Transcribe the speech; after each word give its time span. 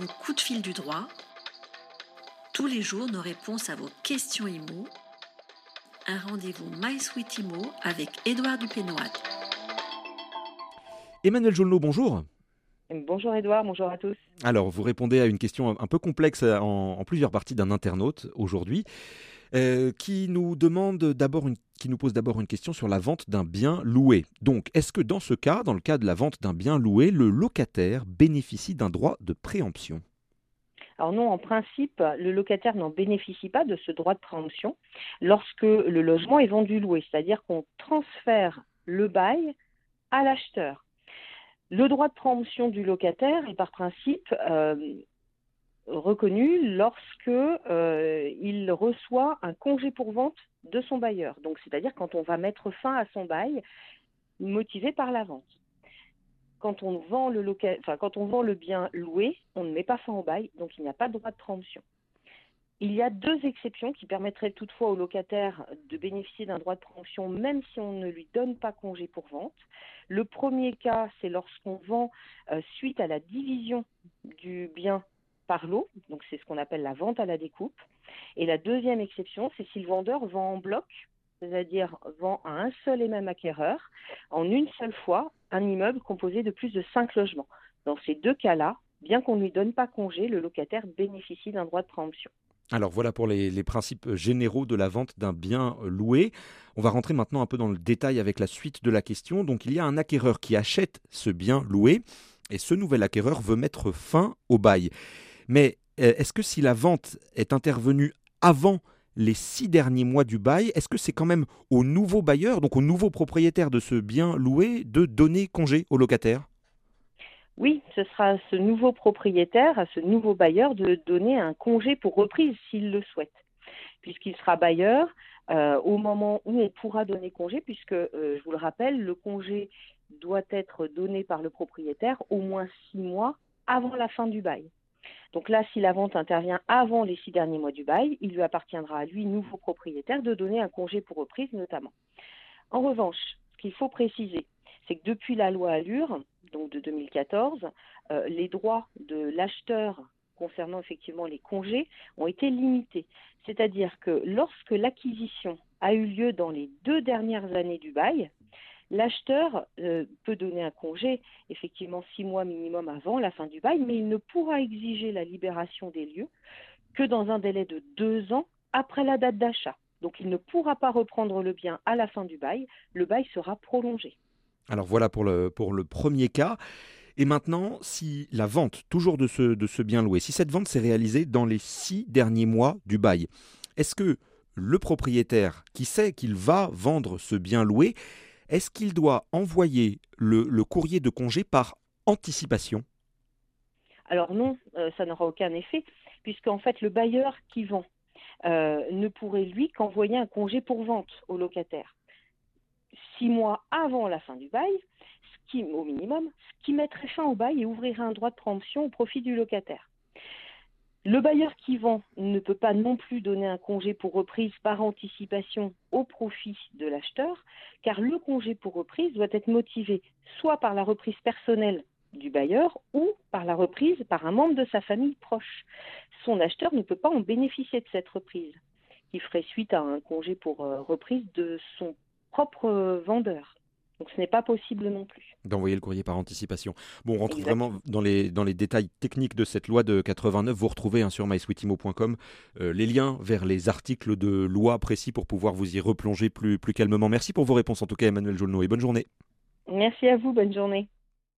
Le 0.00 0.06
coup 0.06 0.32
de 0.32 0.40
fil 0.40 0.60
du 0.60 0.72
droit. 0.72 1.06
Tous 2.52 2.66
les 2.66 2.82
jours, 2.82 3.06
nos 3.10 3.20
réponses 3.20 3.70
à 3.70 3.76
vos 3.76 3.88
questions 4.02 4.48
IMO. 4.48 4.86
Un 6.08 6.18
rendez-vous 6.18 6.68
My 6.82 6.98
Sweet 6.98 7.38
IMO 7.38 7.62
avec 7.82 8.08
Édouard 8.26 8.58
Dupénoat. 8.58 9.12
Emmanuel 11.22 11.54
Jolneau, 11.54 11.78
bonjour. 11.78 12.24
Bonjour 12.90 13.34
Edouard, 13.34 13.62
bonjour 13.62 13.88
à 13.88 13.96
tous. 13.96 14.16
Alors, 14.42 14.68
vous 14.68 14.82
répondez 14.82 15.20
à 15.20 15.26
une 15.26 15.38
question 15.38 15.80
un 15.80 15.86
peu 15.86 15.98
complexe 15.98 16.42
en, 16.42 16.98
en 16.98 17.04
plusieurs 17.04 17.30
parties 17.30 17.54
d'un 17.54 17.70
internaute 17.70 18.26
aujourd'hui. 18.34 18.84
Euh, 19.54 19.92
qui 19.96 20.26
nous 20.28 20.56
demande 20.56 20.98
d'abord 20.98 21.46
une, 21.46 21.54
qui 21.84 21.90
nous 21.90 21.98
pose 21.98 22.14
d'abord 22.14 22.40
une 22.40 22.46
question 22.46 22.72
sur 22.72 22.88
la 22.88 22.98
vente 22.98 23.28
d'un 23.28 23.44
bien 23.44 23.82
loué. 23.84 24.24
Donc, 24.40 24.70
est-ce 24.72 24.90
que 24.90 25.02
dans 25.02 25.20
ce 25.20 25.34
cas, 25.34 25.62
dans 25.62 25.74
le 25.74 25.80
cas 25.80 25.98
de 25.98 26.06
la 26.06 26.14
vente 26.14 26.40
d'un 26.40 26.54
bien 26.54 26.78
loué, 26.78 27.10
le 27.10 27.28
locataire 27.28 28.06
bénéficie 28.06 28.74
d'un 28.74 28.88
droit 28.88 29.18
de 29.20 29.34
préemption? 29.34 30.00
Alors 30.96 31.12
non, 31.12 31.28
en 31.30 31.36
principe, 31.36 32.02
le 32.18 32.32
locataire 32.32 32.74
n'en 32.74 32.88
bénéficie 32.88 33.50
pas 33.50 33.66
de 33.66 33.76
ce 33.84 33.92
droit 33.92 34.14
de 34.14 34.18
préemption 34.18 34.78
lorsque 35.20 35.60
le 35.60 36.00
logement 36.00 36.38
est 36.38 36.46
vendu 36.46 36.80
loué, 36.80 37.04
c'est-à-dire 37.10 37.42
qu'on 37.46 37.66
transfère 37.76 38.62
le 38.86 39.08
bail 39.08 39.54
à 40.10 40.24
l'acheteur. 40.24 40.86
Le 41.68 41.86
droit 41.90 42.08
de 42.08 42.14
préemption 42.14 42.70
du 42.70 42.82
locataire 42.82 43.46
est 43.46 43.54
par 43.54 43.70
principe 43.70 44.34
euh, 44.48 44.74
reconnu 45.86 46.74
lorsque 46.76 47.28
euh, 47.28 48.30
il 48.40 48.70
reçoit 48.72 49.38
un 49.42 49.54
congé 49.54 49.90
pour 49.90 50.12
vente 50.12 50.36
de 50.64 50.80
son 50.82 50.98
bailleur. 50.98 51.36
Donc, 51.42 51.58
c'est-à-dire 51.64 51.94
quand 51.94 52.14
on 52.14 52.22
va 52.22 52.36
mettre 52.36 52.70
fin 52.70 52.96
à 52.96 53.04
son 53.12 53.24
bail 53.24 53.62
motivé 54.40 54.92
par 54.92 55.12
la 55.12 55.24
vente. 55.24 55.44
Quand 56.58 56.82
on 56.82 56.96
vend 56.96 57.28
le 57.28 58.54
bien 58.54 58.88
loué, 58.94 59.36
on 59.54 59.64
ne 59.64 59.72
met 59.72 59.82
pas 59.82 59.98
fin 59.98 60.14
au 60.14 60.22
bail, 60.22 60.50
donc 60.58 60.76
il 60.78 60.82
n'y 60.82 60.88
a 60.88 60.94
pas 60.94 61.08
de 61.08 61.18
droit 61.18 61.30
de 61.30 61.36
préemption. 61.36 61.82
Il 62.80 62.92
y 62.92 63.02
a 63.02 63.10
deux 63.10 63.38
exceptions 63.44 63.92
qui 63.92 64.06
permettraient 64.06 64.50
toutefois 64.50 64.90
au 64.90 64.96
locataire 64.96 65.64
de 65.90 65.96
bénéficier 65.96 66.46
d'un 66.46 66.58
droit 66.58 66.74
de 66.74 66.80
préemption 66.80 67.28
même 67.28 67.62
si 67.72 67.80
on 67.80 67.92
ne 67.92 68.08
lui 68.08 68.26
donne 68.34 68.56
pas 68.56 68.72
congé 68.72 69.06
pour 69.06 69.26
vente. 69.28 69.54
Le 70.08 70.24
premier 70.24 70.72
cas, 70.72 71.08
c'est 71.20 71.28
lorsqu'on 71.28 71.76
vend 71.86 72.10
euh, 72.50 72.60
suite 72.76 72.98
à 72.98 73.06
la 73.06 73.20
division 73.20 73.84
du 74.24 74.70
bien 74.74 75.04
par 75.46 75.66
lot, 75.66 75.88
donc 76.08 76.22
c'est 76.28 76.38
ce 76.38 76.44
qu'on 76.44 76.58
appelle 76.58 76.82
la 76.82 76.94
vente 76.94 77.20
à 77.20 77.26
la 77.26 77.38
découpe. 77.38 77.78
Et 78.36 78.46
la 78.46 78.58
deuxième 78.58 79.00
exception, 79.00 79.50
c'est 79.56 79.66
si 79.68 79.80
le 79.80 79.88
vendeur 79.88 80.24
vend 80.26 80.54
en 80.54 80.58
bloc, 80.58 80.84
c'est-à-dire 81.40 81.96
vend 82.20 82.40
à 82.44 82.50
un 82.50 82.70
seul 82.84 83.02
et 83.02 83.08
même 83.08 83.28
acquéreur, 83.28 83.78
en 84.30 84.44
une 84.44 84.68
seule 84.78 84.94
fois, 85.04 85.32
un 85.50 85.62
immeuble 85.62 86.00
composé 86.00 86.42
de 86.42 86.50
plus 86.50 86.70
de 86.72 86.84
cinq 86.92 87.14
logements. 87.14 87.48
Dans 87.84 87.96
ces 88.06 88.14
deux 88.14 88.34
cas-là, 88.34 88.76
bien 89.02 89.20
qu'on 89.20 89.36
ne 89.36 89.42
lui 89.42 89.50
donne 89.50 89.72
pas 89.72 89.86
congé, 89.86 90.28
le 90.28 90.40
locataire 90.40 90.86
bénéficie 90.96 91.52
d'un 91.52 91.64
droit 91.64 91.82
de 91.82 91.86
préemption. 91.86 92.30
Alors 92.72 92.90
voilà 92.90 93.12
pour 93.12 93.26
les, 93.26 93.50
les, 93.50 93.62
principes 93.62 94.14
généraux 94.14 94.64
de 94.64 94.74
la 94.74 94.88
vente 94.88 95.18
d'un 95.18 95.34
bien 95.34 95.76
loué. 95.84 96.32
On 96.76 96.80
va 96.80 96.88
rentrer 96.88 97.12
maintenant 97.12 97.42
un 97.42 97.46
peu 97.46 97.58
dans 97.58 97.68
le 97.68 97.76
détail 97.76 98.18
avec 98.18 98.40
la 98.40 98.46
suite 98.46 98.82
de 98.82 98.90
la 98.90 99.02
question. 99.02 99.44
Donc 99.44 99.66
il 99.66 99.74
y 99.74 99.78
a 99.78 99.84
un 99.84 99.98
acquéreur 99.98 100.40
qui 100.40 100.56
achète 100.56 101.00
ce 101.10 101.28
bien 101.28 101.62
loué 101.68 102.00
et 102.50 102.58
ce 102.58 102.74
nouvel 102.74 103.02
acquéreur 103.02 103.40
veut 103.40 103.56
mettre 103.56 103.92
fin 103.92 104.34
au 104.48 104.58
bail. 104.58 104.90
Mais 105.48 105.78
euh, 106.00 106.12
est-ce 106.16 106.32
que 106.32 106.42
si 106.42 106.60
la 106.60 106.74
vente 106.74 107.18
est 107.36 107.52
intervenue 107.52 108.12
avant 108.40 108.80
les 109.16 109.34
six 109.34 109.68
derniers 109.68 110.04
mois 110.04 110.24
du 110.24 110.38
bail, 110.38 110.72
est-ce 110.74 110.88
que 110.88 110.98
c'est 110.98 111.12
quand 111.12 111.26
même 111.26 111.46
au 111.70 111.84
nouveau 111.84 112.20
bailleur, 112.22 112.60
donc 112.60 112.76
au 112.76 112.82
nouveau 112.82 113.10
propriétaire 113.10 113.70
de 113.70 113.80
ce 113.80 113.94
bien 113.94 114.36
loué, 114.36 114.84
de 114.84 115.06
donner 115.06 115.46
congé 115.46 115.86
au 115.90 115.96
locataire? 115.96 116.48
Oui, 117.56 117.82
ce 117.94 118.02
sera 118.04 118.30
à 118.30 118.38
ce 118.50 118.56
nouveau 118.56 118.92
propriétaire, 118.92 119.78
à 119.78 119.86
ce 119.94 120.00
nouveau 120.00 120.34
bailleur 120.34 120.74
de 120.74 121.00
donner 121.06 121.38
un 121.38 121.54
congé 121.54 121.94
pour 121.94 122.16
reprise 122.16 122.56
s'il 122.68 122.90
le 122.90 123.02
souhaite, 123.02 123.32
puisqu'il 124.00 124.34
sera 124.36 124.56
bailleur 124.56 125.08
euh, 125.50 125.78
au 125.80 125.98
moment 125.98 126.40
où 126.44 126.60
on 126.60 126.68
pourra 126.70 127.04
donner 127.04 127.30
congé, 127.30 127.60
puisque, 127.60 127.92
euh, 127.92 128.08
je 128.38 128.42
vous 128.44 128.50
le 128.50 128.56
rappelle, 128.56 129.00
le 129.00 129.14
congé 129.14 129.70
doit 130.20 130.42
être 130.50 130.88
donné 130.88 131.22
par 131.22 131.42
le 131.42 131.50
propriétaire 131.50 132.20
au 132.30 132.38
moins 132.38 132.66
six 132.90 132.98
mois 132.98 133.36
avant 133.66 133.94
la 133.94 134.08
fin 134.08 134.26
du 134.26 134.42
bail. 134.42 134.64
Donc 135.34 135.48
là, 135.48 135.64
si 135.72 135.80
la 135.80 135.92
vente 135.92 136.14
intervient 136.14 136.60
avant 136.68 137.02
les 137.02 137.16
six 137.16 137.32
derniers 137.32 137.58
mois 137.58 137.72
du 137.72 137.82
bail, 137.82 138.16
il 138.20 138.32
lui 138.32 138.42
appartiendra 138.42 139.00
à 139.00 139.04
lui, 139.04 139.26
nouveau 139.26 139.56
propriétaire, 139.56 140.22
de 140.22 140.32
donner 140.32 140.60
un 140.60 140.68
congé 140.68 141.00
pour 141.00 141.16
reprise 141.16 141.52
notamment. 141.52 141.92
En 142.70 142.80
revanche, 142.80 143.16
ce 143.52 143.58
qu'il 143.58 143.72
faut 143.72 143.88
préciser, 143.88 144.46
c'est 144.86 144.94
que 144.94 145.04
depuis 145.04 145.34
la 145.34 145.50
loi 145.50 145.72
Allure, 145.72 146.22
donc 146.52 146.70
de 146.70 146.78
2014, 146.78 147.66
euh, 148.12 148.28
les 148.28 148.46
droits 148.46 148.86
de 149.00 149.32
l'acheteur 149.34 150.00
concernant 150.36 150.78
effectivement 150.78 151.26
les 151.26 151.40
congés 151.40 151.88
ont 152.16 152.28
été 152.28 152.48
limités. 152.48 153.04
C'est-à-dire 153.44 153.98
que 154.00 154.22
lorsque 154.24 154.70
l'acquisition 154.70 155.58
a 155.80 155.94
eu 155.94 156.06
lieu 156.06 156.32
dans 156.32 156.50
les 156.50 156.70
deux 156.84 157.02
dernières 157.02 157.56
années 157.56 157.78
du 157.78 157.90
bail, 157.90 158.30
L'acheteur 158.94 159.66
euh, 159.80 160.04
peut 160.22 160.36
donner 160.36 160.62
un 160.62 160.70
congé, 160.70 161.20
effectivement 161.50 162.04
six 162.14 162.22
mois 162.22 162.44
minimum 162.44 162.88
avant 162.88 163.18
la 163.18 163.32
fin 163.32 163.48
du 163.48 163.60
bail, 163.60 163.80
mais 163.80 163.96
il 163.96 164.06
ne 164.06 164.18
pourra 164.18 164.60
exiger 164.60 165.10
la 165.10 165.24
libération 165.24 165.90
des 165.90 166.06
lieux 166.06 166.28
que 166.94 167.02
dans 167.02 167.28
un 167.28 167.40
délai 167.40 167.64
de 167.64 167.82
deux 167.96 168.32
ans 168.32 168.46
après 168.72 169.02
la 169.02 169.18
date 169.18 169.36
d'achat. 169.36 169.76
Donc 170.00 170.20
il 170.20 170.28
ne 170.28 170.36
pourra 170.36 170.76
pas 170.76 170.92
reprendre 170.92 171.42
le 171.42 171.52
bien 171.52 171.80
à 171.86 171.96
la 171.96 172.06
fin 172.06 172.24
du 172.24 172.38
bail, 172.38 172.68
le 172.92 173.04
bail 173.04 173.26
sera 173.34 173.56
prolongé. 173.56 174.16
Alors 174.68 174.86
voilà 174.86 175.08
pour 175.08 175.24
le, 175.24 175.50
premier 175.82 176.28
cas. 176.28 176.56
Et 177.16 177.24
maintenant, 177.24 177.78
si 177.80 178.28
la 178.30 178.46
vente, 178.46 178.84
toujours 178.90 179.18
de 179.18 179.26
ce 179.26 179.82
bien 179.82 180.02
loué, 180.02 180.20
si 180.20 180.30
cette 180.30 180.52
vente 180.52 180.68
s'est 180.68 180.78
réalisée 180.78 181.24
dans 181.24 181.46
les 181.46 181.58
six 181.58 182.04
derniers 182.08 182.46
mois 182.46 182.76
du 182.86 182.98
bail, 182.98 183.26
est-ce 183.76 183.96
que 183.96 184.18
le 184.54 184.78
propriétaire 184.78 185.64
qui 185.74 185.84
sait 185.84 186.12
qu'il 186.12 186.36
va 186.36 186.70
vendre 186.72 187.18
ce 187.18 187.34
bien 187.34 187.64
loué 187.64 187.94
est-ce 188.48 188.70
qu'il 188.70 188.94
doit 188.94 189.26
envoyer 189.32 190.00
le, 190.18 190.64
courrier 190.64 191.00
de 191.00 191.10
congé 191.10 191.44
par 191.44 191.76
anticipation? 192.06 192.82
Alors 194.08 194.32
non, 194.32 194.58
euh, 194.76 194.90
ça 194.96 195.06
n'aura 195.06 195.26
aucun 195.26 195.52
effet, 195.54 195.84
puisqu'en 196.22 196.58
fait 196.58 196.80
le 196.80 196.90
bailleur 196.90 197.34
qui 197.52 197.64
vend 197.64 197.84
euh, 198.44 198.82
ne 198.90 199.08
pourrait 199.08 199.46
lui 199.46 199.70
qu'envoyer 199.70 200.18
un 200.18 200.26
congé 200.26 200.60
pour 200.60 200.84
vente 200.84 201.10
au 201.28 201.38
locataire 201.38 201.94
six 203.18 203.28
mois 203.28 203.64
avant 203.70 204.08
la 204.08 204.20
fin 204.20 204.36
du 204.36 204.48
bail, 204.48 204.72
ce 205.52 205.62
au 205.72 205.84
minimum, 205.84 206.28
ce 206.48 206.64
qui 206.64 206.72
mettrait 206.72 207.08
fin 207.08 207.24
au 207.24 207.34
bail 207.34 207.62
et 207.62 207.66
ouvrirait 207.66 208.02
un 208.02 208.12
droit 208.12 208.30
de 208.30 208.34
préemption 208.34 208.84
au 208.84 208.88
profit 208.88 209.20
du 209.20 209.36
locataire. 209.36 209.90
Le 211.06 211.20
bailleur 211.20 211.54
qui 211.56 211.76
vend 211.76 212.00
ne 212.16 212.38
peut 212.38 212.54
pas 212.54 212.72
non 212.72 212.96
plus 212.96 213.20
donner 213.20 213.46
un 213.46 213.58
congé 213.58 213.92
pour 213.92 214.14
reprise 214.14 214.54
par 214.62 214.82
anticipation 214.82 215.74
au 215.92 216.02
profit 216.02 216.56
de 216.74 216.86
l'acheteur, 216.86 217.44
car 217.82 218.00
le 218.00 218.18
congé 218.18 218.54
pour 218.54 218.72
reprise 218.72 219.12
doit 219.12 219.28
être 219.32 219.48
motivé 219.48 220.00
soit 220.38 220.56
par 220.56 220.72
la 220.72 220.82
reprise 220.82 221.18
personnelle 221.22 221.84
du 222.14 222.30
bailleur 222.30 222.78
ou 222.94 223.10
par 223.30 223.44
la 223.44 223.54
reprise 223.54 224.02
par 224.08 224.24
un 224.24 224.32
membre 224.32 224.54
de 224.54 224.64
sa 224.72 224.80
famille 224.80 225.16
proche. 225.16 225.66
Son 226.24 226.40
acheteur 226.40 226.72
ne 226.72 226.80
peut 226.80 226.96
pas 226.96 227.10
en 227.10 227.20
bénéficier 227.20 227.80
de 227.80 227.88
cette 227.92 228.08
reprise, 228.08 228.54
qui 229.10 229.18
ferait 229.20 229.42
suite 229.42 229.74
à 229.74 229.80
un 229.80 230.00
congé 230.00 230.34
pour 230.34 230.64
euh, 230.64 230.80
reprise 230.80 231.26
de 231.34 231.60
son 231.78 231.94
propre 232.30 233.02
vendeur. 233.04 233.54
Donc 234.00 234.08
ce 234.14 234.20
n'est 234.20 234.26
pas 234.26 234.42
possible 234.42 234.88
non 234.88 235.04
plus. 235.04 235.22
D'envoyer 235.44 235.74
le 235.74 235.80
courrier 235.80 236.02
par 236.02 236.16
anticipation. 236.16 236.74
Bon, 237.04 237.14
on 237.14 237.18
rentre 237.18 237.40
vraiment 237.40 237.74
dans 237.86 238.00
les, 238.00 238.30
dans 238.30 238.44
les 238.44 238.54
détails 238.54 238.88
techniques 239.00 239.36
de 239.36 239.44
cette 239.44 239.68
loi 239.68 239.82
de 239.82 240.00
89. 240.00 240.54
Vous 240.54 240.68
retrouvez 240.68 241.02
hein, 241.02 241.10
sur 241.10 241.26
mysweetimo.com 241.26 242.16
euh, 242.60 242.72
les 242.72 242.86
liens 242.86 243.18
vers 243.20 243.44
les 243.44 243.68
articles 243.68 244.16
de 244.16 244.28
loi 244.28 244.78
précis 244.78 245.12
pour 245.12 245.26
pouvoir 245.26 245.54
vous 245.54 245.76
y 245.76 245.80
replonger 245.80 246.28
plus, 246.28 246.58
plus 246.58 246.72
calmement. 246.72 247.08
Merci 247.08 247.32
pour 247.32 247.44
vos 247.44 247.54
réponses 247.54 247.82
en 247.82 247.86
tout 247.86 247.96
cas 247.96 248.08
Emmanuel 248.08 248.36
Jolneau 248.36 248.62
et 248.62 248.68
bonne 248.68 248.80
journée. 248.80 249.06
Merci 249.70 250.08
à 250.08 250.16
vous, 250.16 250.32
bonne 250.32 250.52
journée. 250.52 250.88